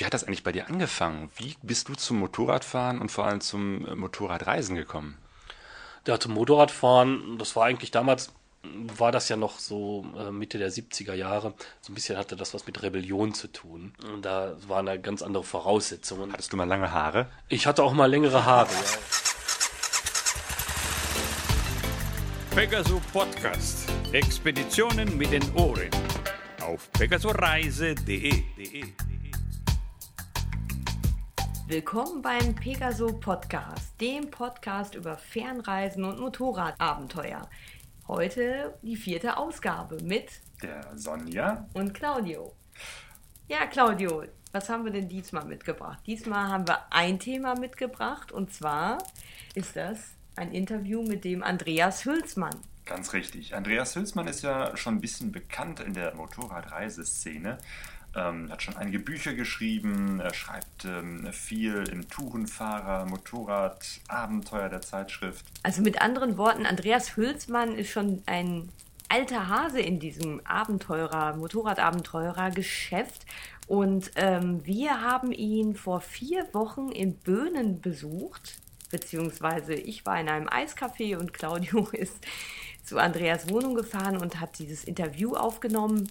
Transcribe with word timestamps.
Wie 0.00 0.06
hat 0.06 0.14
das 0.14 0.24
eigentlich 0.24 0.44
bei 0.44 0.52
dir 0.52 0.66
angefangen? 0.66 1.30
Wie 1.36 1.56
bist 1.60 1.90
du 1.90 1.94
zum 1.94 2.20
Motorradfahren 2.20 3.02
und 3.02 3.10
vor 3.10 3.26
allem 3.26 3.42
zum 3.42 3.86
äh, 3.86 3.94
Motorradreisen 3.94 4.74
gekommen? 4.74 5.18
Ja, 6.06 6.18
zum 6.18 6.32
Motorradfahren, 6.32 7.36
das 7.36 7.54
war 7.54 7.66
eigentlich 7.66 7.90
damals, 7.90 8.32
war 8.62 9.12
das 9.12 9.28
ja 9.28 9.36
noch 9.36 9.58
so 9.58 10.06
äh, 10.16 10.30
Mitte 10.30 10.56
der 10.56 10.72
70er 10.72 11.12
Jahre. 11.12 11.52
So 11.82 11.92
ein 11.92 11.94
bisschen 11.94 12.16
hatte 12.16 12.34
das 12.34 12.54
was 12.54 12.66
mit 12.66 12.82
Rebellion 12.82 13.34
zu 13.34 13.48
tun. 13.48 13.92
Und 14.10 14.24
da 14.24 14.56
waren 14.66 14.86
da 14.86 14.96
ganz 14.96 15.20
andere 15.20 15.44
Voraussetzungen. 15.44 16.32
Hattest 16.32 16.50
du 16.50 16.56
mal 16.56 16.64
lange 16.64 16.92
Haare? 16.92 17.26
Ich 17.50 17.66
hatte 17.66 17.82
auch 17.82 17.92
mal 17.92 18.06
längere 18.06 18.46
Haare, 18.46 18.72
ja. 18.72 18.98
Pegaso 22.56 23.02
Podcast. 23.12 23.86
Expeditionen 24.12 25.18
mit 25.18 25.30
den 25.30 25.54
Ohren. 25.56 25.90
Auf 26.62 26.90
pegasoreise.de. 26.92 28.44
Willkommen 31.70 32.20
beim 32.20 32.56
Pegaso 32.56 33.12
Podcast, 33.12 34.00
dem 34.00 34.28
Podcast 34.28 34.96
über 34.96 35.16
Fernreisen 35.16 36.04
und 36.04 36.18
Motorradabenteuer. 36.18 37.48
Heute 38.08 38.76
die 38.82 38.96
vierte 38.96 39.36
Ausgabe 39.36 40.02
mit 40.02 40.32
Der 40.64 40.90
Sonja. 40.96 41.68
und 41.74 41.94
Claudio. 41.94 42.56
Ja, 43.46 43.66
Claudio, 43.66 44.24
was 44.50 44.68
haben 44.68 44.84
wir 44.84 44.90
denn 44.90 45.08
diesmal 45.08 45.44
mitgebracht? 45.44 46.00
Diesmal 46.08 46.48
haben 46.48 46.66
wir 46.66 46.92
ein 46.92 47.20
Thema 47.20 47.54
mitgebracht 47.54 48.32
und 48.32 48.52
zwar 48.52 48.98
ist 49.54 49.76
das 49.76 50.16
ein 50.34 50.50
Interview 50.50 51.04
mit 51.04 51.22
dem 51.22 51.44
Andreas 51.44 52.04
Hülsmann. 52.04 52.56
Ganz 52.84 53.12
richtig. 53.12 53.54
Andreas 53.54 53.94
Hülsmann 53.94 54.26
ist 54.26 54.42
ja 54.42 54.76
schon 54.76 54.96
ein 54.96 55.00
bisschen 55.00 55.30
bekannt 55.30 55.78
in 55.78 55.94
der 55.94 56.16
Motorradreiseszene. 56.16 57.58
Ähm, 58.16 58.50
hat 58.50 58.62
schon 58.62 58.76
einige 58.76 58.98
Bücher 58.98 59.34
geschrieben, 59.34 60.18
er 60.18 60.34
schreibt 60.34 60.84
ähm, 60.84 61.32
viel 61.32 61.84
im 61.92 62.08
Tourenfahrer, 62.08 63.06
Motorrad, 63.06 64.00
Abenteuer 64.08 64.68
der 64.68 64.82
Zeitschrift. 64.82 65.44
Also 65.62 65.80
mit 65.82 66.02
anderen 66.02 66.36
Worten, 66.36 66.66
Andreas 66.66 67.16
Hülsmann 67.16 67.76
ist 67.76 67.90
schon 67.90 68.22
ein 68.26 68.68
alter 69.08 69.48
Hase 69.48 69.80
in 69.80 70.00
diesem 70.00 70.44
Abenteurer, 70.44 71.36
Motorradabenteurer-Geschäft. 71.36 73.26
Und 73.66 74.10
ähm, 74.16 74.64
wir 74.64 75.02
haben 75.02 75.30
ihn 75.30 75.76
vor 75.76 76.00
vier 76.00 76.48
Wochen 76.52 76.90
in 76.90 77.14
Böhnen 77.14 77.80
besucht, 77.80 78.58
beziehungsweise 78.90 79.74
ich 79.74 80.04
war 80.04 80.20
in 80.20 80.28
einem 80.28 80.48
Eiscafé 80.48 81.16
und 81.16 81.32
Claudio 81.32 81.88
ist 81.92 82.16
zu 82.82 82.98
Andreas 82.98 83.48
Wohnung 83.50 83.76
gefahren 83.76 84.16
und 84.16 84.40
hat 84.40 84.58
dieses 84.58 84.82
Interview 84.82 85.34
aufgenommen. 85.34 86.10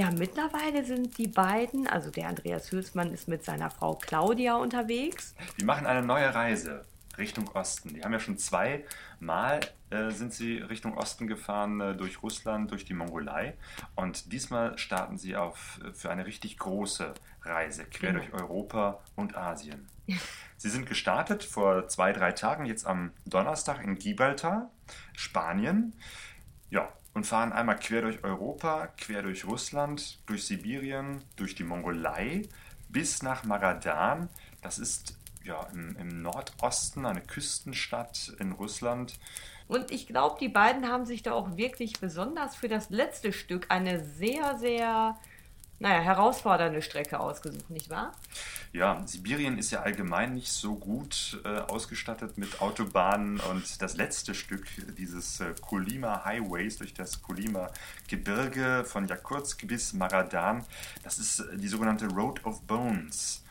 Ja, 0.00 0.10
mittlerweile 0.10 0.82
sind 0.82 1.18
die 1.18 1.28
beiden, 1.28 1.86
also 1.86 2.10
der 2.10 2.28
Andreas 2.28 2.72
Hülsmann 2.72 3.12
ist 3.12 3.28
mit 3.28 3.44
seiner 3.44 3.68
Frau 3.70 3.96
Claudia 3.96 4.56
unterwegs. 4.56 5.34
Die 5.60 5.64
machen 5.66 5.86
eine 5.86 6.00
neue 6.00 6.34
Reise 6.34 6.86
Richtung 7.18 7.50
Osten. 7.50 7.92
Die 7.92 8.02
haben 8.02 8.14
ja 8.14 8.18
schon 8.18 8.38
zweimal 8.38 9.60
äh, 9.90 10.10
sind 10.10 10.32
sie 10.32 10.56
Richtung 10.56 10.96
Osten 10.96 11.26
gefahren, 11.26 11.82
äh, 11.82 11.94
durch 11.94 12.22
Russland, 12.22 12.70
durch 12.70 12.86
die 12.86 12.94
Mongolei. 12.94 13.58
Und 13.94 14.32
diesmal 14.32 14.78
starten 14.78 15.18
sie 15.18 15.36
auf, 15.36 15.78
äh, 15.84 15.92
für 15.92 16.08
eine 16.10 16.24
richtig 16.24 16.56
große 16.56 17.12
Reise, 17.42 17.84
quer 17.84 18.14
Genau. 18.14 18.24
durch 18.24 18.32
Europa 18.42 19.00
und 19.16 19.36
Asien. 19.36 19.86
Sie 20.56 20.70
sind 20.70 20.86
gestartet 20.86 21.44
vor 21.44 21.88
zwei, 21.88 22.14
drei 22.14 22.32
Tagen, 22.32 22.64
jetzt 22.64 22.86
am 22.86 23.12
Donnerstag 23.26 23.84
in 23.84 23.98
Gibraltar, 23.98 24.70
Spanien. 25.14 25.92
Ja, 26.70 26.88
und 27.20 27.26
fahren 27.26 27.52
einmal 27.52 27.78
quer 27.78 28.00
durch 28.00 28.24
Europa, 28.24 28.86
quer 28.96 29.20
durch 29.20 29.44
Russland, 29.44 30.20
durch 30.24 30.46
Sibirien, 30.46 31.22
durch 31.36 31.54
die 31.54 31.64
Mongolei 31.64 32.48
bis 32.88 33.22
nach 33.22 33.44
Magadan. 33.44 34.30
Das 34.62 34.78
ist 34.78 35.18
ja 35.44 35.64
im, 35.64 35.94
im 35.98 36.22
Nordosten 36.22 37.04
eine 37.04 37.20
Küstenstadt 37.20 38.32
in 38.38 38.52
Russland. 38.52 39.18
Und 39.68 39.90
ich 39.90 40.06
glaube, 40.06 40.38
die 40.40 40.48
beiden 40.48 40.88
haben 40.88 41.04
sich 41.04 41.22
da 41.22 41.32
auch 41.32 41.58
wirklich 41.58 42.00
besonders 42.00 42.56
für 42.56 42.68
das 42.68 42.88
letzte 42.88 43.34
Stück 43.34 43.66
eine 43.68 44.02
sehr, 44.02 44.56
sehr, 44.56 45.18
naja, 45.80 46.00
herausfordernde 46.00 46.82
Strecke 46.82 47.18
ausgesucht, 47.18 47.70
nicht 47.70 47.88
wahr? 47.88 48.12
Ja, 48.72 49.02
Sibirien 49.06 49.58
ist 49.58 49.72
ja 49.72 49.80
allgemein 49.80 50.34
nicht 50.34 50.52
so 50.52 50.76
gut 50.76 51.40
äh, 51.44 51.48
ausgestattet 51.48 52.36
mit 52.38 52.60
Autobahnen 52.60 53.40
und 53.40 53.82
das 53.82 53.96
letzte 53.96 54.34
Stück 54.34 54.66
dieses 54.96 55.40
äh, 55.40 55.54
Kolyma 55.60 56.24
Highways 56.24 56.76
durch 56.76 56.92
das 56.92 57.22
Kolyma 57.22 57.70
Gebirge 58.08 58.84
von 58.86 59.08
Jakutsk 59.08 59.66
bis 59.66 59.94
Maradan, 59.94 60.64
das 61.02 61.18
ist 61.18 61.40
äh, 61.40 61.56
die 61.56 61.68
sogenannte 61.68 62.06
Road 62.08 62.44
of 62.44 62.60
Bones. 62.62 63.42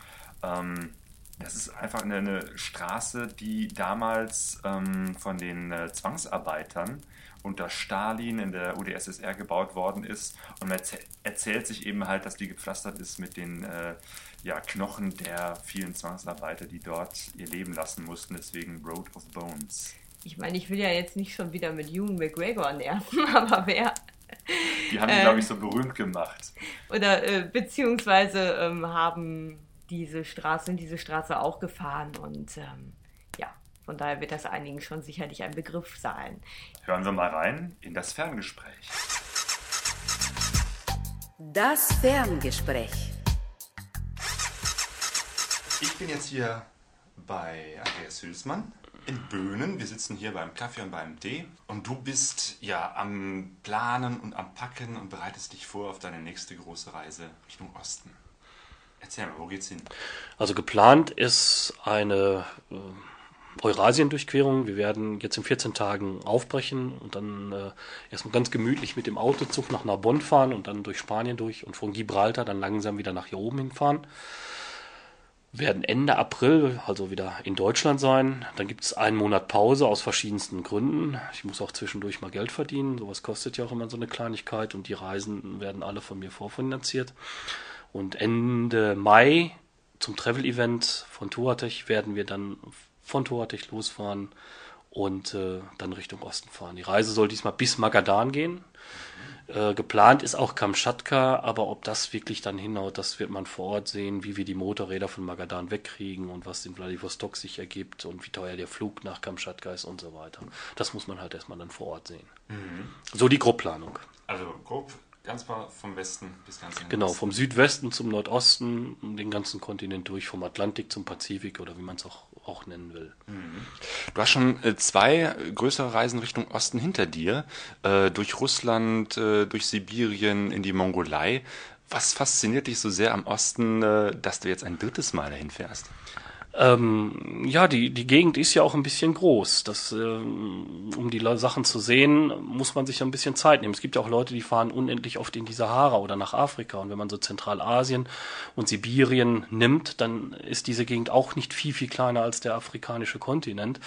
Ähm, 0.43 0.91
das 1.39 1.55
ist 1.55 1.69
einfach 1.69 2.03
eine, 2.03 2.17
eine 2.17 2.57
Straße, 2.57 3.27
die 3.27 3.69
damals 3.69 4.59
ähm, 4.63 5.15
von 5.15 5.37
den 5.37 5.71
äh, 5.71 5.91
Zwangsarbeitern 5.91 7.01
unter 7.43 7.69
Stalin 7.69 8.39
in 8.39 8.51
der 8.51 8.77
UdSSR 8.77 9.33
gebaut 9.33 9.75
worden 9.75 10.03
ist. 10.03 10.35
Und 10.59 10.69
man 10.69 10.77
erzäh 10.77 10.97
erzählt 11.23 11.67
sich 11.67 11.85
eben 11.85 12.07
halt, 12.07 12.25
dass 12.25 12.35
die 12.35 12.47
gepflastert 12.47 12.99
ist 12.99 13.19
mit 13.19 13.37
den 13.37 13.63
äh, 13.63 13.95
ja, 14.43 14.59
Knochen 14.61 15.15
der 15.17 15.55
vielen 15.57 15.95
Zwangsarbeiter, 15.95 16.65
die 16.65 16.79
dort 16.79 17.17
ihr 17.35 17.47
Leben 17.47 17.73
lassen 17.73 18.05
mussten. 18.05 18.35
Deswegen 18.35 18.81
Road 18.85 19.07
of 19.15 19.25
Bones. 19.31 19.93
Ich 20.23 20.37
meine, 20.37 20.57
ich 20.57 20.69
will 20.69 20.79
ja 20.79 20.89
jetzt 20.89 21.15
nicht 21.15 21.33
schon 21.33 21.53
wieder 21.53 21.71
mit 21.71 21.89
Ewan 21.89 22.15
McGregor 22.15 22.73
nerven, 22.73 23.25
aber 23.35 23.65
wer, 23.67 23.93
Die 24.91 24.99
haben 24.99 25.07
die, 25.07 25.13
Ähm. 25.15 25.21
glaube 25.21 25.39
ich, 25.39 25.47
so 25.47 25.55
berühmt 25.55 25.95
gemacht. 25.95 26.51
oder 26.89 27.23
äh, 27.23 27.41
beziehungsweise 27.43 28.53
ähm, 28.59 28.85
haben 28.87 29.59
diese 29.89 30.23
Straße, 30.25 30.65
sind 30.65 30.77
diese 30.79 30.97
Straße 30.97 31.39
auch 31.39 31.59
gefahren 31.59 32.11
und 32.21 32.57
ähm, 32.57 32.93
von 33.89 33.97
daher 33.97 34.21
wird 34.21 34.31
das 34.31 34.45
einigen 34.45 34.81
schon 34.81 35.01
sicherlich 35.01 35.41
ein 35.41 35.49
Begriff 35.49 35.97
sein. 35.97 36.43
Hören 36.83 37.03
wir 37.05 37.11
mal 37.11 37.29
rein 37.29 37.75
in 37.81 37.95
das 37.95 38.13
Ferngespräch. 38.13 38.87
Das 41.39 41.91
Ferngespräch. 41.93 42.91
Ich 45.81 45.97
bin 45.97 46.07
jetzt 46.07 46.27
hier 46.27 46.61
bei 47.25 47.81
Andreas 47.83 48.21
Hülsmann 48.21 48.71
in 49.07 49.27
Böhnen. 49.27 49.79
Wir 49.79 49.87
sitzen 49.87 50.15
hier 50.15 50.33
beim 50.33 50.53
Kaffee 50.53 50.81
und 50.81 50.91
beim 50.91 51.19
Tee. 51.19 51.47
Und 51.65 51.87
du 51.87 51.95
bist 51.95 52.61
ja 52.61 52.93
am 52.95 53.57
Planen 53.63 54.19
und 54.19 54.35
am 54.35 54.53
Packen 54.53 54.97
und 54.97 55.09
bereitest 55.09 55.53
dich 55.53 55.65
vor 55.65 55.89
auf 55.89 55.97
deine 55.97 56.19
nächste 56.19 56.55
große 56.55 56.93
Reise 56.93 57.31
Richtung 57.47 57.75
Osten. 57.75 58.15
Erzähl 58.99 59.25
mal, 59.25 59.39
wo 59.39 59.47
geht's 59.47 59.69
hin? 59.69 59.81
Also 60.37 60.53
geplant 60.53 61.09
ist 61.09 61.73
eine 61.85 62.45
äh, 62.69 62.75
Eurasien-Durchquerung. 63.61 64.67
Wir 64.67 64.77
werden 64.77 65.19
jetzt 65.19 65.37
in 65.37 65.43
14 65.43 65.73
Tagen 65.73 66.19
aufbrechen 66.23 66.93
und 66.99 67.15
dann 67.15 67.51
äh, 67.51 67.71
erstmal 68.11 68.31
ganz 68.31 68.51
gemütlich 68.51 68.95
mit 68.95 69.07
dem 69.07 69.17
Autozug 69.17 69.71
nach 69.71 69.85
Narbonne 69.85 70.21
fahren 70.21 70.53
und 70.53 70.67
dann 70.67 70.83
durch 70.83 70.97
Spanien 70.97 71.37
durch 71.37 71.65
und 71.65 71.75
von 71.75 71.93
Gibraltar 71.93 72.45
dann 72.45 72.59
langsam 72.59 72.97
wieder 72.97 73.13
nach 73.13 73.27
hier 73.27 73.39
oben 73.39 73.57
hinfahren. 73.59 74.07
Werden 75.51 75.83
Ende 75.83 76.15
April 76.15 76.79
also 76.85 77.09
wieder 77.09 77.37
in 77.43 77.55
Deutschland 77.55 77.99
sein. 77.99 78.45
Dann 78.55 78.67
gibt 78.67 78.83
es 78.83 78.93
einen 78.93 79.17
Monat 79.17 79.47
Pause 79.47 79.87
aus 79.87 80.01
verschiedensten 80.01 80.61
Gründen. 80.61 81.19
Ich 81.33 81.43
muss 81.43 81.59
auch 81.59 81.71
zwischendurch 81.71 82.21
mal 82.21 82.29
Geld 82.29 82.51
verdienen. 82.51 82.99
Sowas 82.99 83.23
kostet 83.23 83.57
ja 83.57 83.65
auch 83.65 83.71
immer 83.71 83.89
so 83.89 83.97
eine 83.97 84.05
Kleinigkeit 84.05 84.75
und 84.75 84.87
die 84.87 84.93
Reisen 84.93 85.59
werden 85.59 85.81
alle 85.81 86.01
von 86.01 86.19
mir 86.19 86.29
vorfinanziert. 86.29 87.13
Und 87.91 88.15
Ende 88.15 88.95
Mai 88.95 89.55
zum 89.97 90.15
Travel-Event 90.15 91.07
von 91.09 91.31
Touratech 91.31 91.89
werden 91.89 92.15
wir 92.15 92.25
dann 92.25 92.57
von 93.09 93.25
Touratech 93.25 93.71
losfahren 93.71 94.29
und 94.91 95.33
äh, 95.33 95.61
dann 95.77 95.93
Richtung 95.93 96.21
Osten 96.23 96.49
fahren. 96.49 96.75
Die 96.75 96.81
Reise 96.81 97.11
soll 97.11 97.27
diesmal 97.27 97.53
bis 97.53 97.77
Magadan 97.77 98.31
gehen. 98.31 98.63
Äh, 99.47 99.73
geplant 99.73 100.21
ist 100.21 100.35
auch 100.35 100.53
Kamtschatka, 100.53 101.39
aber 101.39 101.67
ob 101.67 101.83
das 101.83 102.13
wirklich 102.13 102.41
dann 102.41 102.59
hinhaut, 102.59 102.99
das 102.99 103.19
wird 103.19 103.31
man 103.31 103.47
vor 103.47 103.73
Ort 103.73 103.87
sehen, 103.87 104.23
wie 104.23 104.37
wir 104.37 104.45
die 104.45 104.53
Motorräder 104.53 105.07
von 105.07 105.25
Magadan 105.25 105.71
wegkriegen 105.71 106.29
und 106.29 106.45
was 106.45 106.65
in 106.67 106.75
Vladivostok 106.75 107.35
sich 107.35 107.57
ergibt 107.57 108.05
und 108.05 108.25
wie 108.25 108.29
teuer 108.29 108.57
der 108.57 108.67
Flug 108.67 109.03
nach 109.03 109.21
Kamtschatka 109.21 109.71
ist 109.73 109.85
und 109.85 110.01
so 110.01 110.13
weiter. 110.13 110.41
Das 110.75 110.93
muss 110.93 111.07
man 111.07 111.19
halt 111.19 111.33
erstmal 111.33 111.57
dann 111.57 111.71
vor 111.71 111.87
Ort 111.87 112.09
sehen. 112.09 112.27
So 113.11 113.27
die 113.27 113.39
Grobplanung. 113.39 113.97
Also 114.27 114.45
grob, 114.63 114.93
ganz 115.23 115.47
mal 115.47 115.67
vom 115.69 115.95
Westen 115.95 116.33
bis 116.45 116.59
ganz 116.59 116.75
Genau, 116.89 117.09
vom 117.09 117.31
Südwesten 117.31 117.91
zum 117.91 118.09
Nordosten, 118.09 118.97
den 119.15 119.29
ganzen 119.29 119.59
Kontinent 119.59 120.09
durch, 120.09 120.27
vom 120.27 120.43
Atlantik 120.43 120.91
zum 120.91 121.05
Pazifik 121.05 121.59
oder 121.59 121.77
wie 121.77 121.81
man 121.81 121.95
es 121.95 122.05
auch, 122.05 122.23
auch 122.49 122.65
nennen 122.65 122.93
will. 122.93 123.13
Du 124.13 124.21
hast 124.21 124.29
schon 124.29 124.61
äh, 124.63 124.75
zwei 124.75 125.35
größere 125.53 125.93
Reisen 125.93 126.19
Richtung 126.19 126.49
Osten 126.49 126.79
hinter 126.79 127.05
dir, 127.05 127.45
äh, 127.83 128.11
durch 128.11 128.39
Russland, 128.39 129.17
äh, 129.17 129.45
durch 129.45 129.67
Sibirien, 129.67 130.51
in 130.51 130.63
die 130.63 130.73
Mongolei. 130.73 131.43
Was 131.89 132.13
fasziniert 132.13 132.67
dich 132.67 132.79
so 132.79 132.89
sehr 132.89 133.13
am 133.13 133.25
Osten, 133.25 133.81
dass 133.81 134.41
du 134.41 134.47
jetzt 134.47 134.63
ein 134.63 134.77
drittes 134.77 135.13
Mal 135.13 135.31
dahin 135.31 135.49
fährst? 135.49 135.89
Ähm, 136.59 137.45
ja, 137.45 137.69
die, 137.69 137.89
die 137.89 138.05
Gegend 138.05 138.37
ist 138.37 138.53
ja 138.53 138.63
auch 138.63 138.73
ein 138.73 138.83
bisschen 138.83 139.13
groß. 139.13 139.63
Das, 139.63 139.93
ähm, 139.93 140.89
um 140.97 141.09
die 141.09 141.21
Sachen 141.37 141.63
zu 141.63 141.79
sehen, 141.79 142.33
muss 142.45 142.75
man 142.75 142.85
sich 142.85 143.01
ein 143.01 143.11
bisschen 143.11 143.37
Zeit 143.37 143.61
nehmen. 143.61 143.73
Es 143.73 143.79
gibt 143.79 143.95
ja 143.95 144.01
auch 144.01 144.09
Leute, 144.09 144.33
die 144.33 144.41
fahren 144.41 144.69
unendlich 144.69 145.17
oft 145.19 145.37
in 145.37 145.45
die 145.45 145.53
Sahara 145.53 145.95
oder 145.95 146.17
nach 146.17 146.33
Afrika. 146.33 146.77
Und 146.79 146.89
wenn 146.89 146.97
man 146.97 147.09
so 147.09 147.15
Zentralasien 147.15 148.09
und 148.57 148.67
Sibirien 148.67 149.45
nimmt, 149.49 150.01
dann 150.01 150.33
ist 150.33 150.67
diese 150.67 150.83
Gegend 150.83 151.09
auch 151.09 151.37
nicht 151.37 151.53
viel, 151.53 151.73
viel 151.73 151.87
kleiner 151.87 152.23
als 152.23 152.41
der 152.41 152.55
afrikanische 152.55 153.19
Kontinent. 153.19 153.79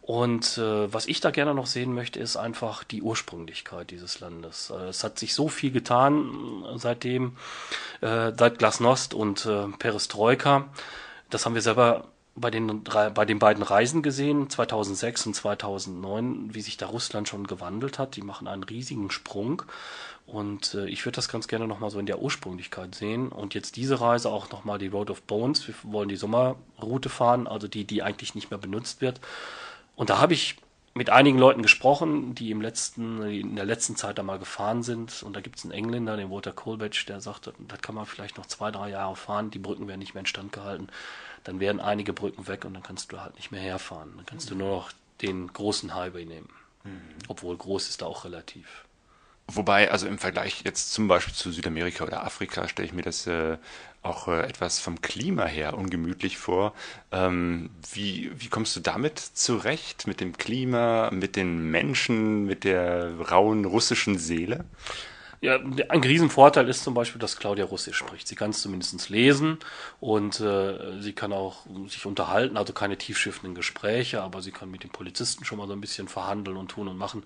Und 0.00 0.58
äh, 0.58 0.92
was 0.92 1.06
ich 1.06 1.20
da 1.20 1.30
gerne 1.30 1.54
noch 1.54 1.66
sehen 1.66 1.94
möchte, 1.94 2.18
ist 2.18 2.36
einfach 2.36 2.82
die 2.82 3.02
Ursprünglichkeit 3.02 3.92
dieses 3.92 4.18
Landes. 4.18 4.70
Äh, 4.70 4.88
es 4.88 5.04
hat 5.04 5.20
sich 5.20 5.34
so 5.34 5.46
viel 5.46 5.70
getan 5.70 6.64
seitdem, 6.74 7.36
äh, 8.00 8.32
seit 8.36 8.58
Glasnost 8.58 9.14
und 9.14 9.46
äh, 9.46 9.68
Perestroika. 9.78 10.68
Das 11.32 11.46
haben 11.46 11.54
wir 11.54 11.62
selber 11.62 12.08
bei 12.34 12.50
den, 12.50 12.84
bei 12.84 13.24
den 13.24 13.38
beiden 13.38 13.62
Reisen 13.62 14.02
gesehen, 14.02 14.50
2006 14.50 15.26
und 15.26 15.34
2009, 15.34 16.54
wie 16.54 16.60
sich 16.60 16.76
da 16.76 16.86
Russland 16.86 17.26
schon 17.26 17.46
gewandelt 17.46 17.98
hat. 17.98 18.16
Die 18.16 18.22
machen 18.22 18.48
einen 18.48 18.64
riesigen 18.64 19.10
Sprung. 19.10 19.62
Und 20.26 20.74
äh, 20.74 20.86
ich 20.88 21.06
würde 21.06 21.16
das 21.16 21.28
ganz 21.28 21.48
gerne 21.48 21.66
nochmal 21.66 21.90
so 21.90 21.98
in 21.98 22.04
der 22.04 22.20
Ursprünglichkeit 22.20 22.94
sehen. 22.94 23.30
Und 23.30 23.54
jetzt 23.54 23.76
diese 23.76 23.98
Reise 23.98 24.28
auch 24.28 24.50
nochmal 24.50 24.78
die 24.78 24.88
Road 24.88 25.08
of 25.08 25.22
Bones. 25.22 25.66
Wir 25.66 25.74
wollen 25.84 26.10
die 26.10 26.16
Sommerroute 26.16 27.08
fahren, 27.08 27.46
also 27.46 27.66
die, 27.66 27.84
die 27.84 28.02
eigentlich 28.02 28.34
nicht 28.34 28.50
mehr 28.50 28.58
benutzt 28.58 29.00
wird. 29.00 29.18
Und 29.96 30.10
da 30.10 30.18
habe 30.18 30.34
ich 30.34 30.56
mit 30.94 31.08
einigen 31.08 31.38
Leuten 31.38 31.62
gesprochen, 31.62 32.34
die 32.34 32.50
im 32.50 32.60
letzten, 32.60 33.22
in 33.22 33.56
der 33.56 33.64
letzten 33.64 33.96
Zeit 33.96 34.18
da 34.18 34.22
mal 34.22 34.38
gefahren 34.38 34.82
sind. 34.82 35.22
Und 35.22 35.34
da 35.34 35.40
gibt 35.40 35.58
es 35.58 35.64
einen 35.64 35.72
Engländer, 35.72 36.16
den 36.16 36.30
Walter 36.30 36.52
Colbatch, 36.52 37.06
der 37.06 37.20
sagte, 37.20 37.54
das 37.68 37.80
kann 37.80 37.94
man 37.94 38.04
vielleicht 38.04 38.36
noch 38.36 38.46
zwei, 38.46 38.70
drei 38.70 38.90
Jahre 38.90 39.16
fahren, 39.16 39.50
die 39.50 39.58
Brücken 39.58 39.88
werden 39.88 40.00
nicht 40.00 40.14
mehr 40.14 40.20
instand 40.20 40.52
gehalten. 40.52 40.88
Dann 41.44 41.60
werden 41.60 41.80
einige 41.80 42.12
Brücken 42.12 42.46
weg 42.46 42.64
und 42.64 42.74
dann 42.74 42.82
kannst 42.82 43.10
du 43.12 43.20
halt 43.20 43.36
nicht 43.36 43.50
mehr 43.52 43.62
herfahren. 43.62 44.12
Dann 44.16 44.26
kannst 44.26 44.50
du 44.50 44.54
nur 44.54 44.68
noch 44.68 44.92
den 45.22 45.52
großen 45.52 45.94
Highway 45.94 46.26
nehmen. 46.26 46.50
Mhm. 46.84 47.00
Obwohl 47.28 47.56
groß 47.56 47.88
ist 47.88 48.02
da 48.02 48.06
auch 48.06 48.24
relativ. 48.24 48.84
Wobei, 49.48 49.90
also 49.90 50.06
im 50.06 50.18
Vergleich 50.18 50.62
jetzt 50.64 50.92
zum 50.92 51.08
Beispiel 51.08 51.34
zu 51.34 51.50
Südamerika 51.52 52.04
oder 52.04 52.24
Afrika, 52.24 52.68
stelle 52.68 52.86
ich 52.86 52.94
mir 52.94 53.02
das 53.02 53.26
äh, 53.26 53.58
auch 54.02 54.28
äh, 54.28 54.40
etwas 54.42 54.78
vom 54.80 55.00
Klima 55.02 55.44
her 55.46 55.76
ungemütlich 55.76 56.38
vor. 56.38 56.74
Ähm, 57.10 57.70
wie, 57.92 58.32
wie 58.36 58.48
kommst 58.48 58.74
du 58.76 58.80
damit 58.80 59.18
zurecht? 59.18 60.06
Mit 60.06 60.20
dem 60.20 60.36
Klima, 60.36 61.10
mit 61.12 61.36
den 61.36 61.70
Menschen, 61.70 62.44
mit 62.46 62.64
der 62.64 63.18
rauen 63.20 63.64
russischen 63.64 64.18
Seele? 64.18 64.64
Ja, 65.40 65.56
ein 65.56 66.04
Riesenvorteil 66.04 66.68
ist 66.68 66.84
zum 66.84 66.94
Beispiel, 66.94 67.18
dass 67.18 67.36
Claudia 67.36 67.64
Russisch 67.64 67.96
spricht. 67.96 68.28
Sie 68.28 68.36
kann 68.36 68.50
es 68.50 68.62
zumindest 68.62 69.08
lesen 69.10 69.58
und 69.98 70.38
äh, 70.38 71.00
sie 71.00 71.14
kann 71.14 71.32
auch 71.32 71.66
sich 71.88 72.06
unterhalten, 72.06 72.56
also 72.56 72.72
keine 72.72 72.96
tiefschiffenden 72.96 73.56
Gespräche, 73.56 74.22
aber 74.22 74.40
sie 74.40 74.52
kann 74.52 74.70
mit 74.70 74.84
den 74.84 74.90
Polizisten 74.92 75.44
schon 75.44 75.58
mal 75.58 75.66
so 75.66 75.72
ein 75.72 75.80
bisschen 75.80 76.06
verhandeln 76.06 76.56
und 76.56 76.68
tun 76.70 76.86
und 76.86 76.96
machen. 76.96 77.24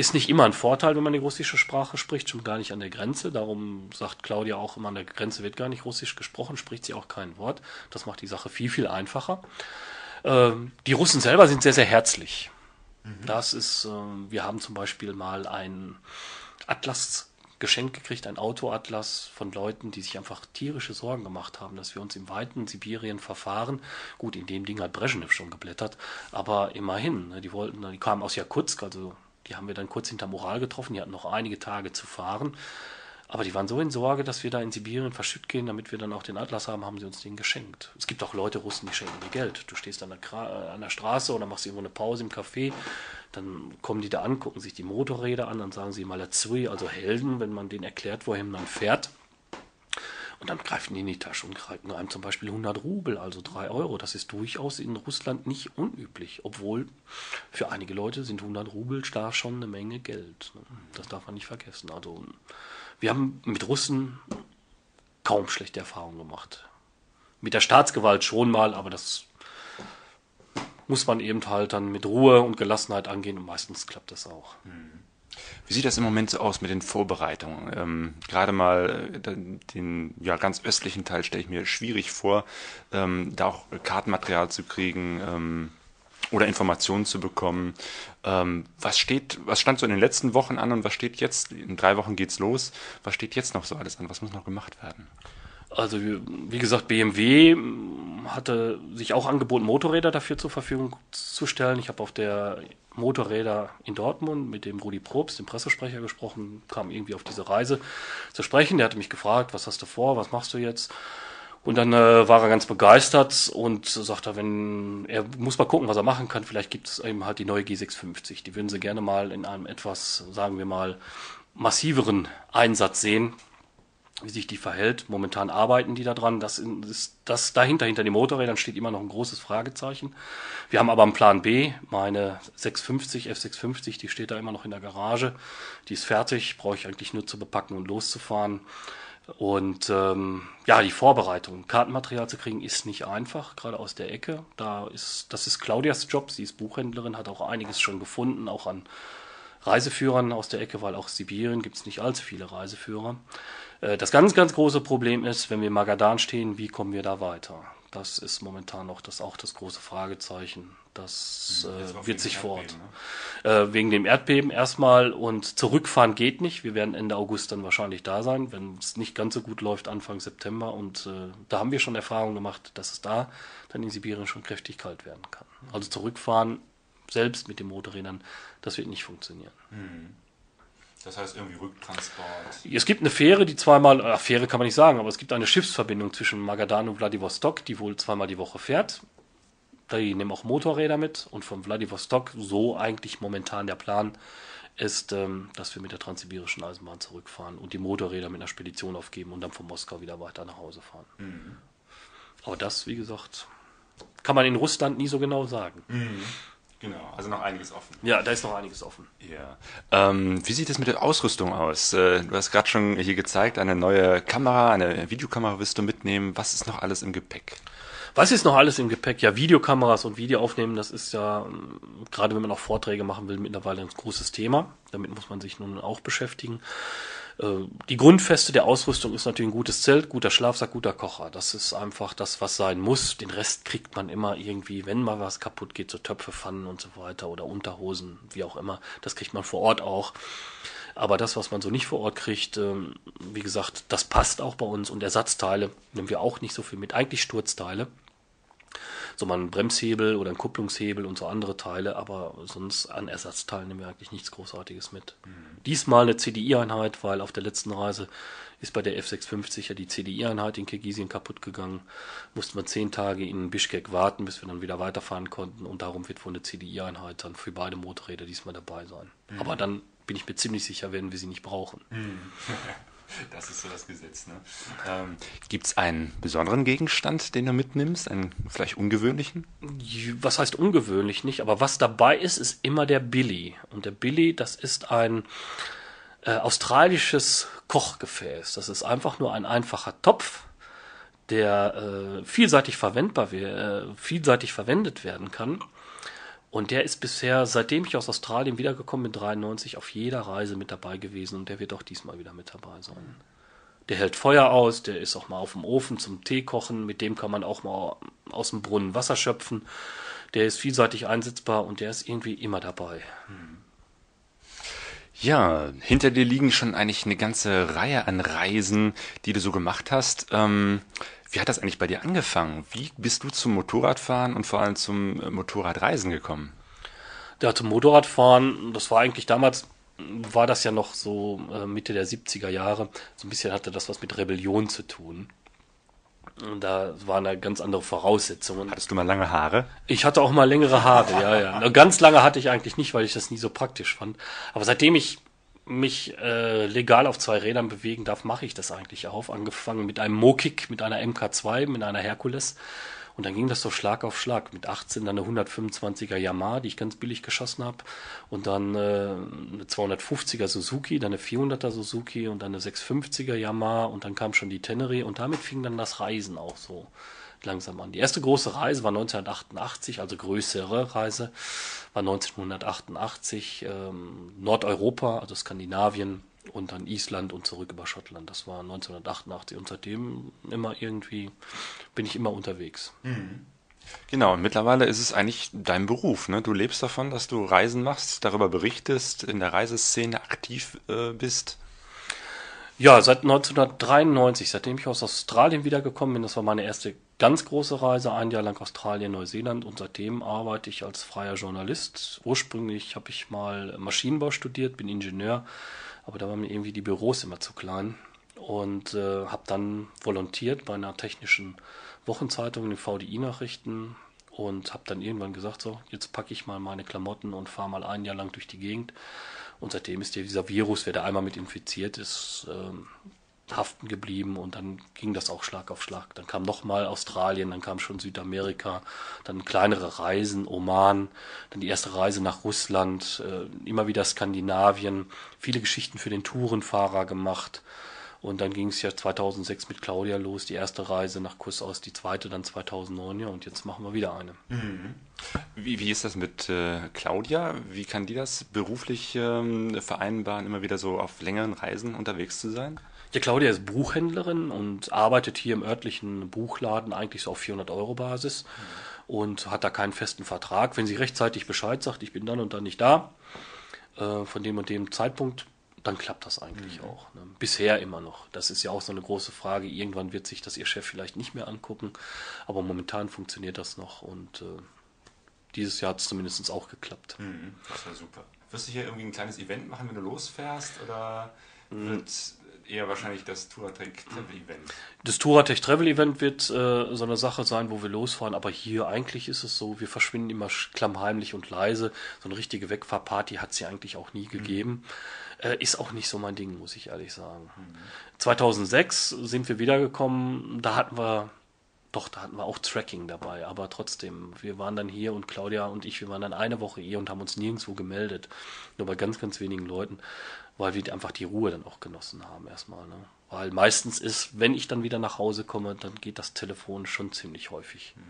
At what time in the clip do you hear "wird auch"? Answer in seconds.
301.60-301.82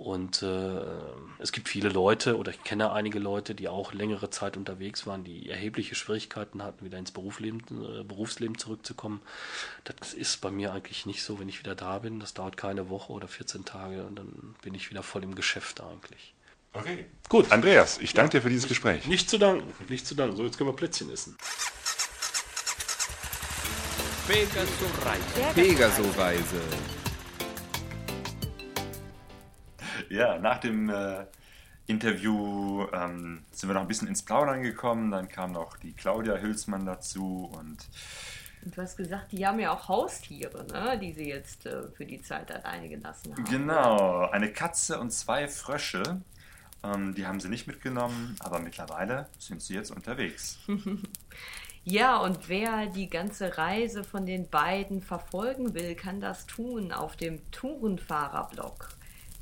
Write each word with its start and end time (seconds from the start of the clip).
Und 0.00 0.42
äh, 0.42 0.80
es 1.40 1.52
gibt 1.52 1.68
viele 1.68 1.90
Leute, 1.90 2.38
oder 2.38 2.50
ich 2.52 2.64
kenne 2.64 2.90
einige 2.90 3.18
Leute, 3.18 3.54
die 3.54 3.68
auch 3.68 3.92
längere 3.92 4.30
Zeit 4.30 4.56
unterwegs 4.56 5.06
waren, 5.06 5.24
die 5.24 5.50
erhebliche 5.50 5.94
Schwierigkeiten 5.94 6.62
hatten, 6.62 6.86
wieder 6.86 6.96
ins 6.96 7.10
Berufsleben, 7.10 7.60
äh, 7.70 8.02
Berufsleben 8.02 8.56
zurückzukommen. 8.56 9.20
Das 9.84 10.14
ist 10.14 10.40
bei 10.40 10.50
mir 10.50 10.72
eigentlich 10.72 11.04
nicht 11.04 11.22
so, 11.22 11.38
wenn 11.38 11.50
ich 11.50 11.58
wieder 11.58 11.74
da 11.74 11.98
bin. 11.98 12.18
Das 12.18 12.32
dauert 12.32 12.56
keine 12.56 12.88
Woche 12.88 13.12
oder 13.12 13.28
14 13.28 13.66
Tage 13.66 14.06
und 14.06 14.16
dann 14.16 14.54
bin 14.62 14.72
ich 14.72 14.88
wieder 14.88 15.02
voll 15.02 15.22
im 15.22 15.34
Geschäft 15.34 15.82
eigentlich. 15.82 16.32
Okay. 16.72 17.06
Gut, 17.28 17.50
Andreas, 17.50 17.98
ich 17.98 18.14
danke 18.14 18.38
dir 18.38 18.42
für 18.42 18.48
dieses 18.48 18.68
Gespräch. 18.68 19.06
Nicht 19.06 19.28
zu 19.28 19.38
danken, 19.38 19.72
nicht 19.88 20.06
zu 20.06 20.14
danken. 20.14 20.36
So, 20.36 20.44
jetzt 20.44 20.56
können 20.56 20.70
wir 20.70 20.76
Plätzchen 20.76 21.10
essen. 21.12 21.36
Pegaso-Reise. 25.54 26.60
Ja, 30.08 30.38
nach 30.38 30.58
dem 30.58 30.88
äh, 30.88 31.26
Interview 31.86 32.86
ähm, 32.92 33.44
sind 33.50 33.68
wir 33.68 33.74
noch 33.74 33.82
ein 33.82 33.88
bisschen 33.88 34.06
ins 34.06 34.22
Plaudern 34.22 34.62
gekommen. 34.62 35.10
Dann 35.10 35.28
kam 35.28 35.52
noch 35.52 35.76
die 35.76 35.92
Claudia 35.92 36.36
Hülsmann 36.36 36.86
dazu 36.86 37.50
und 37.52 37.78
und 38.62 38.76
du 38.76 38.82
hast 38.82 38.98
gesagt, 38.98 39.32
die 39.32 39.46
haben 39.46 39.58
ja 39.58 39.72
auch 39.72 39.88
Haustiere, 39.88 40.66
ne? 40.66 40.98
die 40.98 41.12
sie 41.14 41.28
jetzt 41.28 41.64
äh, 41.64 41.88
für 41.96 42.04
die 42.04 42.20
Zeit 42.20 42.52
alleine 42.52 42.90
gelassen 42.90 43.32
haben. 43.32 43.44
Genau, 43.44 44.28
eine 44.28 44.52
Katze 44.52 45.00
und 45.00 45.12
zwei 45.12 45.48
Frösche. 45.48 46.20
Ähm, 46.82 47.14
die 47.14 47.26
haben 47.26 47.40
sie 47.40 47.48
nicht 47.48 47.66
mitgenommen, 47.66 48.36
aber 48.40 48.58
mittlerweile 48.58 49.28
sind 49.38 49.60
sie 49.60 49.74
jetzt 49.74 49.90
unterwegs. 49.90 50.58
ja, 51.84 52.16
und 52.18 52.48
wer 52.48 52.86
die 52.86 53.08
ganze 53.08 53.58
Reise 53.58 54.04
von 54.04 54.26
den 54.26 54.48
beiden 54.48 55.02
verfolgen 55.02 55.74
will, 55.74 55.94
kann 55.94 56.20
das 56.20 56.46
tun 56.46 56.92
auf 56.92 57.16
dem 57.16 57.38
Tourenfahrerblog 57.50 58.88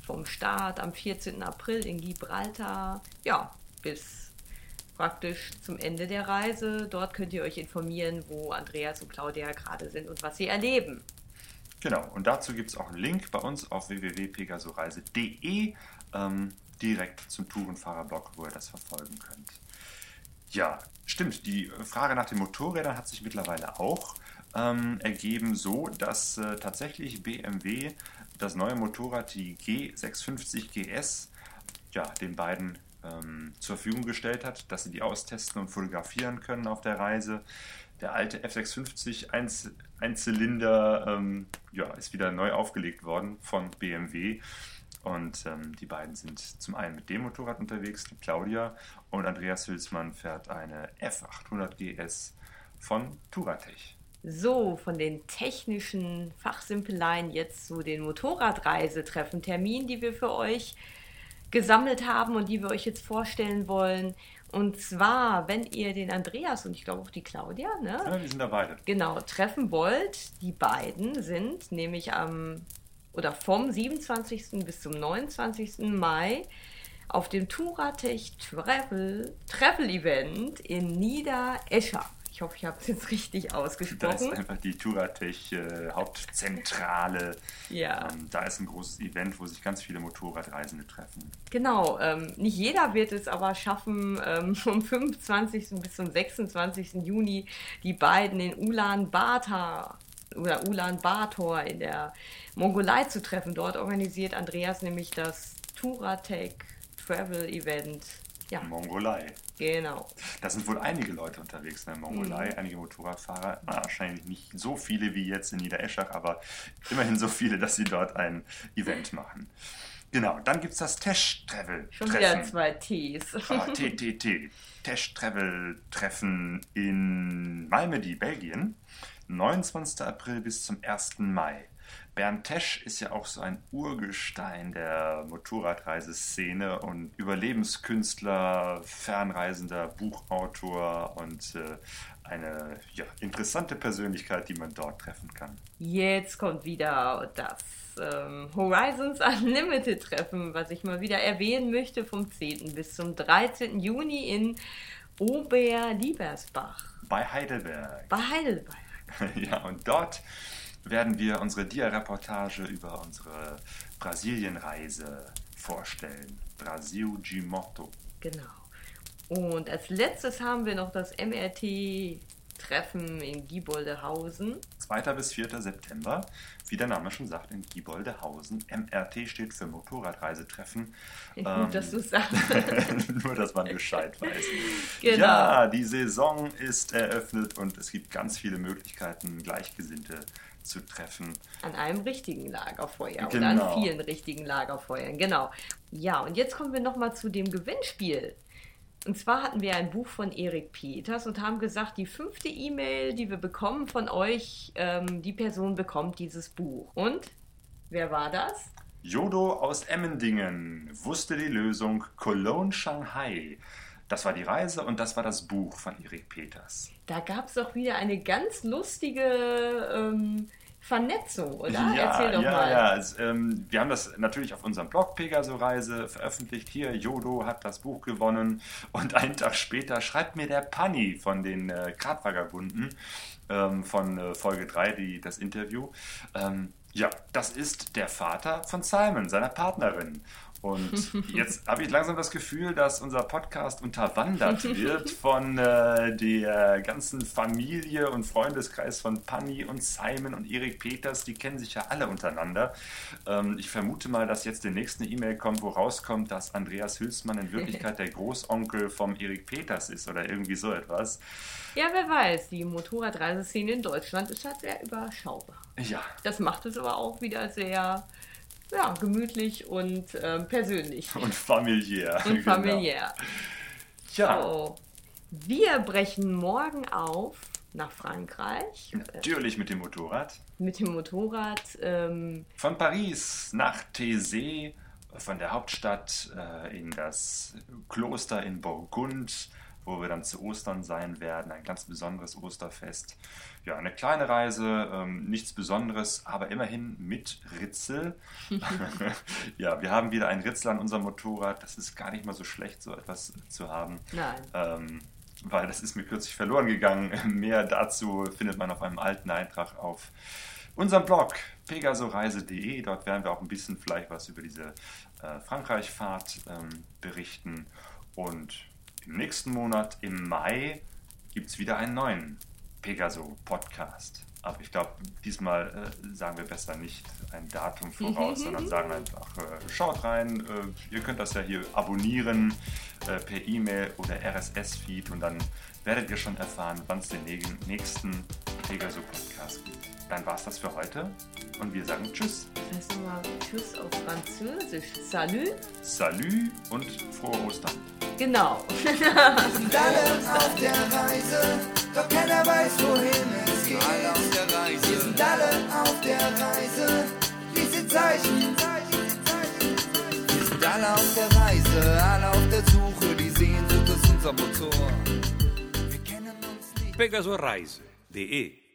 vom 0.05 0.25
Start 0.25 0.79
am 0.79 0.91
14. 0.91 1.43
April 1.43 1.85
in 1.85 2.01
Gibraltar, 2.01 3.03
ja, 3.23 3.53
bis 3.83 4.31
praktisch 4.97 5.51
zum 5.61 5.77
Ende 5.77 6.07
der 6.07 6.27
Reise. 6.27 6.87
Dort 6.89 7.13
könnt 7.13 7.31
ihr 7.31 7.43
euch 7.43 7.57
informieren, 7.57 8.25
wo 8.27 8.51
Andreas 8.51 9.01
und 9.01 9.09
Claudia 9.09 9.51
gerade 9.51 9.89
sind 9.89 10.09
und 10.09 10.21
was 10.23 10.35
sie 10.35 10.47
erleben. 10.47 11.01
Genau, 11.79 12.05
und 12.13 12.27
dazu 12.27 12.53
gibt 12.53 12.71
es 12.71 12.75
auch 12.75 12.89
einen 12.89 12.97
Link 12.97 13.31
bei 13.31 13.39
uns 13.39 13.71
auf 13.71 13.87
www.pegasoreise.de 13.87 15.73
ähm, 16.13 16.53
direkt 16.81 17.21
zum 17.29 17.47
Tourenfahrerblog, 17.47 18.31
wo 18.35 18.45
ihr 18.45 18.51
das 18.51 18.69
verfolgen 18.69 19.17
könnt. 19.19 19.49
Ja, 20.51 20.79
stimmt, 21.05 21.45
die 21.45 21.71
Frage 21.83 22.15
nach 22.15 22.25
den 22.25 22.39
Motorrädern 22.39 22.97
hat 22.97 23.07
sich 23.07 23.21
mittlerweile 23.21 23.79
auch 23.79 24.15
ähm, 24.55 24.99
ergeben, 25.01 25.55
so 25.55 25.87
dass 25.87 26.37
äh, 26.37 26.55
tatsächlich 26.55 27.21
BMW 27.21 27.91
das 28.37 28.55
neue 28.55 28.75
Motorrad, 28.75 29.33
die 29.35 29.55
G650 29.57 30.71
GS, 30.71 31.29
ja, 31.91 32.03
den 32.21 32.35
beiden 32.35 32.77
ähm, 33.03 33.53
zur 33.59 33.77
Verfügung 33.77 34.05
gestellt 34.05 34.45
hat, 34.45 34.71
dass 34.71 34.85
sie 34.85 34.91
die 34.91 35.01
austesten 35.01 35.61
und 35.61 35.67
fotografieren 35.67 36.39
können 36.39 36.67
auf 36.67 36.81
der 36.81 36.99
Reise. 36.99 37.41
Der 38.01 38.13
alte 38.13 38.39
F650 38.39 39.31
Einz 39.31 39.69
Einzylinder 39.99 41.05
ähm, 41.07 41.47
ja, 41.73 41.93
ist 41.95 42.13
wieder 42.13 42.31
neu 42.31 42.53
aufgelegt 42.53 43.03
worden 43.03 43.37
von 43.41 43.69
BMW. 43.79 44.39
Und 45.03 45.45
ähm, 45.45 45.75
die 45.77 45.85
beiden 45.85 46.15
sind 46.15 46.39
zum 46.39 46.75
einen 46.75 46.95
mit 46.95 47.09
dem 47.09 47.21
Motorrad 47.21 47.59
unterwegs, 47.59 48.03
die 48.03 48.15
Claudia, 48.15 48.75
und 49.11 49.25
Andreas 49.25 49.67
Hülsmann 49.67 50.13
fährt 50.13 50.49
eine 50.49 50.89
F800 51.01 51.75
GS 51.77 52.33
von 52.79 53.17
Turatech. 53.31 53.95
So, 54.23 54.75
von 54.75 54.97
den 54.97 55.25
technischen 55.27 56.33
Fachsimpeleien 56.37 57.31
jetzt 57.31 57.67
zu 57.67 57.81
den 57.81 58.01
Motorradreisetreffen, 58.01 59.41
Terminen, 59.41 59.87
die 59.87 60.01
wir 60.01 60.13
für 60.13 60.31
euch 60.31 60.75
gesammelt 61.51 62.05
haben 62.05 62.35
und 62.35 62.49
die 62.49 62.61
wir 62.61 62.69
euch 62.69 62.85
jetzt 62.85 63.05
vorstellen 63.05 63.67
wollen. 63.67 64.13
Und 64.51 64.81
zwar, 64.81 65.47
wenn 65.47 65.63
ihr 65.63 65.93
den 65.93 66.11
Andreas 66.11 66.65
und 66.65 66.73
ich 66.73 66.83
glaube 66.83 67.01
auch 67.01 67.11
die 67.11 67.23
Claudia, 67.23 67.69
ne? 67.81 68.01
Ja, 68.03 68.17
die 68.17 68.27
sind 68.27 68.39
da 68.39 68.47
beide. 68.47 68.77
Genau, 68.85 69.19
treffen 69.21 69.71
wollt, 69.71 70.41
die 70.41 70.51
beiden 70.51 71.21
sind 71.21 71.71
nämlich 71.71 72.13
am 72.13 72.61
oder 73.19 73.33
vom 73.33 73.69
27. 73.69 74.65
bis 74.65 74.81
zum 74.81 74.93
29. 74.93 75.79
Mai 75.79 76.43
auf 77.09 77.27
dem 77.27 77.49
Touratech 77.49 78.37
Travel, 78.37 79.35
Travel 79.45 79.89
Event 79.89 80.61
in 80.61 80.97
Niederescher. 80.97 82.05
Ich 82.31 82.41
hoffe, 82.41 82.55
ich 82.55 82.63
habe 82.63 82.77
es 82.79 82.87
jetzt 82.87 83.11
richtig 83.11 83.53
ausgesprochen. 83.53 84.17
Da 84.17 84.25
ist 84.25 84.33
einfach 84.33 84.57
die 84.57 84.77
Turatech 84.77 85.51
äh, 85.51 85.89
Hauptzentrale. 85.91 87.35
Ja. 87.69 88.07
Ähm, 88.09 88.27
da 88.29 88.43
ist 88.43 88.61
ein 88.61 88.67
großes 88.67 89.01
Event, 89.01 89.37
wo 89.37 89.45
sich 89.47 89.61
ganz 89.61 89.81
viele 89.81 89.99
Motorradreisende 89.99 90.87
treffen. 90.87 91.29
Genau. 91.49 91.99
Ähm, 91.99 92.31
nicht 92.37 92.55
jeder 92.55 92.93
wird 92.93 93.11
es 93.11 93.27
aber 93.27 93.53
schaffen, 93.55 94.21
ähm, 94.23 94.55
vom 94.55 94.81
25. 94.81 95.81
bis 95.81 95.95
zum 95.95 96.09
26. 96.09 96.93
Juni 97.03 97.45
die 97.83 97.93
beiden 97.93 98.39
in 98.39 98.53
Ulaanbaatar 98.55 99.97
oder 100.35 100.67
Ulaanbaatar 100.67 101.65
in 101.67 101.79
der 101.79 102.13
Mongolei 102.55 103.05
zu 103.05 103.21
treffen. 103.21 103.53
Dort 103.53 103.77
organisiert 103.77 104.33
Andreas 104.33 104.81
nämlich 104.81 105.11
das 105.11 105.55
Turatech 105.75 106.55
Travel 107.05 107.47
Event 107.49 108.03
ja. 108.51 108.61
Mongolei. 108.61 109.27
Genau. 109.57 110.07
Da 110.41 110.49
sind 110.49 110.65
wohl 110.67 110.79
einige 110.79 111.11
Leute 111.11 111.41
unterwegs 111.41 111.83
in 111.83 111.93
der 111.93 112.01
Mongolei, 112.01 112.47
mhm. 112.47 112.57
einige 112.57 112.77
Motorradfahrer. 112.77 113.59
Wahrscheinlich 113.65 114.25
nicht 114.25 114.59
so 114.59 114.75
viele 114.77 115.13
wie 115.13 115.27
jetzt 115.27 115.51
in 115.53 115.59
Niedereschach, 115.59 116.11
aber 116.11 116.41
immerhin 116.89 117.17
so 117.17 117.27
viele, 117.27 117.59
dass 117.59 117.75
sie 117.75 117.83
dort 117.83 118.15
ein 118.15 118.43
Event 118.75 119.13
machen. 119.13 119.49
Genau, 120.11 120.39
dann 120.39 120.59
gibt 120.59 120.73
es 120.73 120.79
das 120.79 120.95
Tesh 120.95 121.45
Travel. 121.45 121.87
Schon 121.91 122.11
wieder 122.11 122.43
zwei 122.43 122.71
Ts. 122.71 123.35
Ah, 123.49 123.67
TTT. 123.67 124.49
Tesh 124.83 125.13
Travel 125.13 125.79
Treffen 125.91 126.61
in 126.73 127.69
Malmedy, 127.69 128.15
Belgien. 128.15 128.75
29. 129.29 130.05
April 130.05 130.41
bis 130.41 130.65
zum 130.65 130.77
1. 130.81 131.19
Mai. 131.19 131.65
Bernd 132.15 132.45
Tesch 132.45 132.83
ist 132.85 132.99
ja 132.99 133.11
auch 133.11 133.25
so 133.25 133.41
ein 133.41 133.63
Urgestein 133.71 134.73
der 134.73 135.25
Motorradreiseszene 135.29 136.79
und 136.79 137.11
Überlebenskünstler, 137.17 138.81
Fernreisender, 138.83 139.87
Buchautor 139.87 141.15
und 141.17 141.55
äh, 141.55 141.77
eine 142.23 142.79
ja, 142.93 143.05
interessante 143.21 143.75
Persönlichkeit, 143.75 144.49
die 144.49 144.55
man 144.55 144.73
dort 144.73 144.99
treffen 144.99 145.33
kann. 145.33 145.57
Jetzt 145.77 146.37
kommt 146.37 146.65
wieder 146.65 147.31
das 147.35 147.63
ähm, 148.01 148.49
Horizons 148.55 149.19
Unlimited 149.21 150.01
Treffen, 150.01 150.53
was 150.53 150.71
ich 150.71 150.83
mal 150.83 151.01
wieder 151.01 151.19
erwähnen 151.19 151.71
möchte, 151.71 152.03
vom 152.03 152.29
10. 152.31 152.75
bis 152.75 152.95
zum 152.95 153.15
13. 153.15 153.79
Juni 153.79 154.29
in 154.29 154.55
Oberliebersbach. 155.19 156.83
Bei 157.07 157.23
Heidelberg. 157.25 158.09
Bei 158.09 158.17
Heidelberg. 158.17 158.88
ja, 159.35 159.63
und 159.63 159.87
dort 159.87 160.21
werden 160.83 161.17
wir 161.17 161.41
unsere 161.41 161.65
Dia-Reportage 161.65 162.63
über 162.63 163.01
unsere 163.01 163.57
Brasilienreise 163.99 165.25
vorstellen. 165.55 166.39
Brasil 166.57 167.17
de 167.19 167.41
Moto. 167.41 167.89
Genau. 168.19 168.43
Und 169.29 169.69
als 169.69 169.89
letztes 169.89 170.41
haben 170.41 170.65
wir 170.65 170.75
noch 170.75 170.91
das 170.91 171.11
MRT 171.17 172.19
Treffen 172.59 173.21
in 173.21 173.47
Gieboldehausen. 173.47 174.57
2. 174.77 175.01
bis 175.13 175.33
4. 175.33 175.61
September, 175.61 176.21
wie 176.67 176.77
der 176.77 176.87
Name 176.87 177.09
schon 177.09 177.27
sagt, 177.27 177.51
in 177.51 177.63
Gieboldehausen. 177.63 178.63
MRT 178.69 179.27
steht 179.27 179.53
für 179.53 179.65
Motorradreisetreffen. 179.65 180.93
Gut, 181.35 181.47
ähm, 181.47 181.71
dass 181.71 181.89
du 181.89 181.99
sagst. 181.99 182.33
nur, 183.23 183.33
dass 183.33 183.53
man 183.53 183.67
Bescheid 183.67 184.19
weiß. 184.21 184.43
Genau. 185.01 185.17
Ja, 185.17 185.67
die 185.67 185.83
Saison 185.83 186.51
ist 186.59 186.93
eröffnet 186.93 187.57
und 187.57 187.77
es 187.77 187.91
gibt 187.91 188.11
ganz 188.11 188.37
viele 188.37 188.59
Möglichkeiten, 188.59 189.41
Gleichgesinnte 189.41 190.19
zu 190.61 190.85
treffen. 190.85 191.33
An 191.61 191.75
einem 191.75 192.01
richtigen 192.01 192.51
Lagerfeuer 192.51 193.27
genau. 193.27 193.29
oder 193.29 193.47
an 193.47 193.57
genau. 193.57 193.81
vielen 193.81 194.01
richtigen 194.01 194.45
Lagerfeuern, 194.45 195.17
genau. 195.17 195.51
Ja, 195.91 196.19
und 196.19 196.37
jetzt 196.37 196.55
kommen 196.55 196.73
wir 196.73 196.79
nochmal 196.79 197.15
zu 197.15 197.29
dem 197.29 197.49
Gewinnspiel. 197.49 198.35
Und 199.05 199.17
zwar 199.17 199.43
hatten 199.43 199.61
wir 199.61 199.75
ein 199.75 199.89
Buch 199.89 200.07
von 200.07 200.31
Erik 200.31 200.71
Peters 200.71 201.25
und 201.25 201.39
haben 201.39 201.59
gesagt, 201.59 201.97
die 201.97 202.05
fünfte 202.05 202.49
E-Mail, 202.49 203.13
die 203.13 203.29
wir 203.29 203.37
bekommen 203.37 203.87
von 203.87 204.09
euch, 204.09 204.71
ähm, 204.75 205.21
die 205.21 205.33
Person 205.33 205.75
bekommt 205.75 206.19
dieses 206.19 206.49
Buch. 206.49 206.91
Und 206.95 207.31
wer 207.89 208.11
war 208.11 208.29
das? 208.29 208.71
Jodo 209.01 209.53
aus 209.53 209.83
Emmendingen 209.83 210.89
wusste 210.91 211.37
die 211.37 211.47
Lösung 211.47 212.03
Cologne 212.17 212.73
Shanghai. 212.73 213.57
Das 214.09 214.25
war 214.25 214.33
die 214.33 214.43
Reise 214.43 214.83
und 214.83 214.99
das 214.99 215.15
war 215.15 215.23
das 215.23 215.43
Buch 215.43 215.77
von 215.77 215.95
Erik 216.03 216.27
Peters. 216.27 216.91
Da 217.05 217.21
gab 217.21 217.47
es 217.47 217.57
auch 217.57 217.75
wieder 217.75 217.95
eine 217.95 218.19
ganz 218.19 218.63
lustige 218.63 219.21
ähm, 219.93 220.49
Vernetzung, 220.89 221.59
oder? 221.59 221.69
Ja, 221.69 221.93
Erzähl 221.93 222.31
doch 222.31 222.41
ja, 222.41 222.51
mal. 222.51 222.71
ja. 222.71 222.95
Es, 222.97 223.17
ähm, 223.19 223.67
wir 223.69 223.79
haben 223.79 223.91
das 223.91 224.17
natürlich 224.17 224.55
auf 224.55 224.63
unserem 224.63 224.89
Blog 224.89 225.15
Pegaso-Reise 225.15 226.07
veröffentlicht. 226.07 226.67
Hier, 226.67 226.95
Jodo 226.95 227.45
hat 227.45 227.63
das 227.63 227.77
Buch 227.77 228.01
gewonnen. 228.01 228.59
Und 228.91 229.13
einen 229.13 229.37
Tag 229.37 229.53
später 229.53 230.01
schreibt 230.01 230.35
mir 230.35 230.47
der 230.47 230.61
Panni 230.61 231.15
von 231.15 231.43
den 231.43 231.69
äh, 231.69 231.93
Gradvagabunden 231.95 232.89
ähm, 233.49 233.83
von 233.83 234.17
äh, 234.17 234.33
Folge 234.33 234.65
3, 234.65 234.93
die, 234.93 235.21
das 235.21 235.37
Interview. 235.37 235.89
Ähm, 236.33 236.73
ja, 236.93 237.11
das 237.33 237.51
ist 237.51 237.95
der 237.95 238.07
Vater 238.07 238.63
von 238.63 238.81
Simon, 238.81 239.29
seiner 239.29 239.49
Partnerin. 239.49 240.23
Und 240.61 241.13
jetzt 241.33 241.67
habe 241.67 241.83
ich 241.83 241.89
langsam 241.89 242.15
das 242.15 242.31
Gefühl, 242.31 242.73
dass 242.73 243.01
unser 243.01 243.23
Podcast 243.23 243.81
unterwandert 243.81 244.63
wird 244.63 245.09
von 245.09 245.57
äh, 245.57 246.15
der 246.15 246.81
ganzen 246.81 247.21
Familie 247.21 248.09
und 248.09 248.25
Freundeskreis 248.25 248.99
von 248.99 249.23
Panni 249.23 249.63
und 249.63 249.83
Simon 249.83 250.33
und 250.33 250.49
Erik 250.49 250.79
Peters. 250.79 251.23
Die 251.23 251.33
kennen 251.33 251.59
sich 251.59 251.75
ja 251.75 251.85
alle 251.89 252.07
untereinander. 252.07 252.73
Ähm, 253.25 253.57
ich 253.57 253.69
vermute 253.69 254.09
mal, 254.09 254.27
dass 254.27 254.43
jetzt 254.43 254.63
demnächst 254.63 254.99
eine 254.99 255.09
E-Mail 255.09 255.37
kommt, 255.37 255.61
wo 255.61 255.69
rauskommt, 255.69 256.31
dass 256.31 256.53
Andreas 256.53 256.99
Hülsmann 256.99 257.37
in 257.37 257.51
Wirklichkeit 257.51 257.99
der 257.99 258.09
Großonkel 258.09 258.89
vom 258.89 259.15
Erik 259.15 259.45
Peters 259.45 259.89
ist 259.89 260.09
oder 260.09 260.29
irgendwie 260.29 260.55
so 260.55 260.73
etwas. 260.73 261.19
Ja, 261.75 261.85
wer 261.93 262.09
weiß, 262.09 262.49
die 262.49 262.65
Motorradreiseszene 262.65 263.71
in 263.71 263.81
Deutschland 263.81 264.29
ist 264.31 264.43
halt 264.43 264.59
sehr 264.59 264.83
überschaubar. 264.83 265.55
Ja, 265.77 266.01
Das 266.23 266.39
macht 266.39 266.65
es 266.65 266.77
aber 266.77 266.97
auch 266.97 267.21
wieder 267.21 267.47
sehr 267.49 268.03
ja, 268.71 268.93
gemütlich 268.93 269.67
und 269.67 270.05
ähm, 270.21 270.47
persönlich 270.47 271.13
und 271.15 271.33
familiär. 271.33 272.21
und 272.25 272.33
genau. 272.35 272.43
familiär. 272.55 273.13
Ja, 274.15 274.41
So. 274.41 274.75
Wir 275.31 275.79
brechen 275.79 276.33
morgen 276.33 276.87
auf 276.89 277.37
nach 277.73 277.91
Frankreich 277.91 278.91
natürlich 279.13 279.57
mit 279.59 279.69
dem 279.69 279.77
Motorrad. 279.77 280.39
mit 280.57 280.79
dem 280.79 280.91
Motorrad. 280.93 281.61
Ähm, 281.81 282.45
Von 282.55 282.77
Paris 282.79 283.51
nach 283.53 283.83
Thésée, 283.93 284.73
von 285.17 285.37
der 285.37 285.51
Hauptstadt 285.51 286.31
äh, 286.35 286.75
in 286.79 286.89
das 286.89 287.53
Kloster 287.89 288.41
in 288.43 288.59
Burgund, 288.59 289.49
wo 289.89 290.01
wir 290.01 290.07
dann 290.07 290.23
zu 290.23 290.41
Ostern 290.41 290.83
sein 290.83 291.19
werden. 291.19 291.51
Ein 291.51 291.63
ganz 291.63 291.85
besonderes 291.85 292.41
Osterfest. 292.41 293.17
Ja, 293.65 293.75
eine 293.75 293.91
kleine 293.91 294.29
Reise, 294.29 294.89
ähm, 294.93 295.25
nichts 295.25 295.53
Besonderes, 295.53 296.25
aber 296.25 296.49
immerhin 296.49 296.95
mit 296.99 297.39
Ritzel. 297.59 298.15
ja, 299.57 299.81
wir 299.81 299.91
haben 299.91 300.11
wieder 300.11 300.27
ein 300.27 300.41
Ritzel 300.41 300.71
an 300.71 300.79
unserem 300.79 301.03
Motorrad. 301.03 301.61
Das 301.63 301.77
ist 301.77 301.95
gar 301.95 302.11
nicht 302.11 302.25
mal 302.25 302.33
so 302.33 302.43
schlecht, 302.43 302.81
so 302.81 302.95
etwas 302.95 303.33
zu 303.49 303.69
haben. 303.69 303.99
nein. 304.13 304.41
Ähm, 304.53 305.01
weil 305.43 305.67
das 305.67 305.81
ist 305.81 305.95
mir 305.95 306.03
kürzlich 306.03 306.35
verloren 306.35 306.67
gegangen. 306.67 307.11
Mehr 307.39 307.63
dazu 307.63 308.25
findet 308.37 308.57
man 308.57 308.71
auf 308.71 308.81
einem 308.81 308.99
alten 308.99 309.29
Eintrag 309.29 309.77
auf 309.77 310.11
unserem 310.75 311.05
Blog 311.05 311.33
pegasoreise.de. 311.67 312.81
Dort 312.81 313.05
werden 313.05 313.23
wir 313.23 313.31
auch 313.31 313.41
ein 313.41 313.47
bisschen 313.47 313.77
vielleicht 313.77 314.09
was 314.09 314.27
über 314.29 314.41
diese 314.41 314.73
äh, 315.21 315.39
Frankreich-Fahrt 315.39 316.41
ähm, 316.49 316.83
berichten. 317.01 317.67
Und 318.15 318.68
im 319.05 319.17
nächsten 319.17 319.51
Monat, 319.51 319.97
im 320.01 320.27
Mai, 320.27 320.81
gibt 321.33 321.49
es 321.49 321.59
wieder 321.59 321.77
einen 321.77 321.93
neuen 321.93 322.37
Pegaso-Podcast. 322.81 324.23
Aber 324.41 324.61
ich 324.61 324.71
glaube, 324.71 324.91
diesmal 325.25 325.91
äh, 326.03 326.15
sagen 326.15 326.37
wir 326.37 326.45
besser 326.45 326.75
nicht 326.77 327.05
ein 327.31 327.47
Datum 327.49 327.91
voraus, 327.91 328.39
sondern 328.43 328.67
sagen 328.69 328.91
einfach, 328.91 329.37
äh, 329.37 329.69
schaut 329.69 330.03
rein. 330.03 330.39
Äh, 330.47 330.95
ihr 330.95 331.01
könnt 331.01 331.19
das 331.19 331.33
ja 331.33 331.41
hier 331.41 331.65
abonnieren 331.73 332.53
äh, 333.07 333.19
per 333.19 333.45
E-Mail 333.45 333.93
oder 333.97 334.15
RSS-Feed 334.23 335.09
und 335.11 335.19
dann 335.19 335.37
werdet 335.83 336.09
ihr 336.09 336.17
schon 336.17 336.37
erfahren, 336.37 336.81
wann 336.87 336.99
es 336.99 337.09
den 337.09 337.25
nä- 337.25 337.67
nächsten 337.67 338.11
Pegaso-Podcast 338.67 339.65
gibt. 339.65 339.77
Dann 340.09 340.25
war 340.25 340.35
es 340.35 340.43
das 340.45 340.57
für 340.57 340.73
heute 340.73 341.09
und 341.59 341.73
wir 341.73 341.83
sagen 341.85 342.05
Tschüss, 342.13 342.47
nochmal 342.89 343.21
Tschüss 343.41 343.75
auf 343.77 343.89
Französisch. 344.05 344.85
Salut. 345.09 345.55
Salut 345.81 346.49
und 346.69 346.85
frohe 347.13 347.45
Ostern. 347.45 347.73
Genau. 348.19 348.57
sind 348.83 349.73
alle 349.73 350.35
auf 350.35 350.53
der 350.59 350.71
Reise, 350.71 351.57
doch 351.95 352.09
keiner 352.09 352.45
weiß, 352.45 352.73
wohin 352.83 353.29
es 353.45 353.65
geht. 353.65 353.77
Alle 353.81 354.11
auf 354.11 354.29
der 354.31 354.59
Reise. 354.59 354.89
Wir 354.89 354.99
sind 354.99 355.21
alle 355.21 355.49
auf 355.81 356.01
der 356.01 356.17
Reise, 356.17 357.05
diese 357.55 357.87
Zeichen. 357.87 358.57
Wir 360.27 360.45
sind 360.45 360.65
alle 360.65 360.93
auf 360.95 361.13
der 361.15 361.39
Reise, 361.39 362.03
alle 362.03 362.29
auf 362.29 362.49
der 362.51 362.61
Suche, 362.73 363.15
die 363.15 363.29
Sehnsucht 363.29 363.87
ist 363.87 364.09
unser 364.09 364.33
Motor. 364.33 364.91
Wir 365.89 365.99
kennen 365.99 366.35
uns 366.43 366.83
nicht. 366.83 366.97
pegasoreise.de 366.97 368.68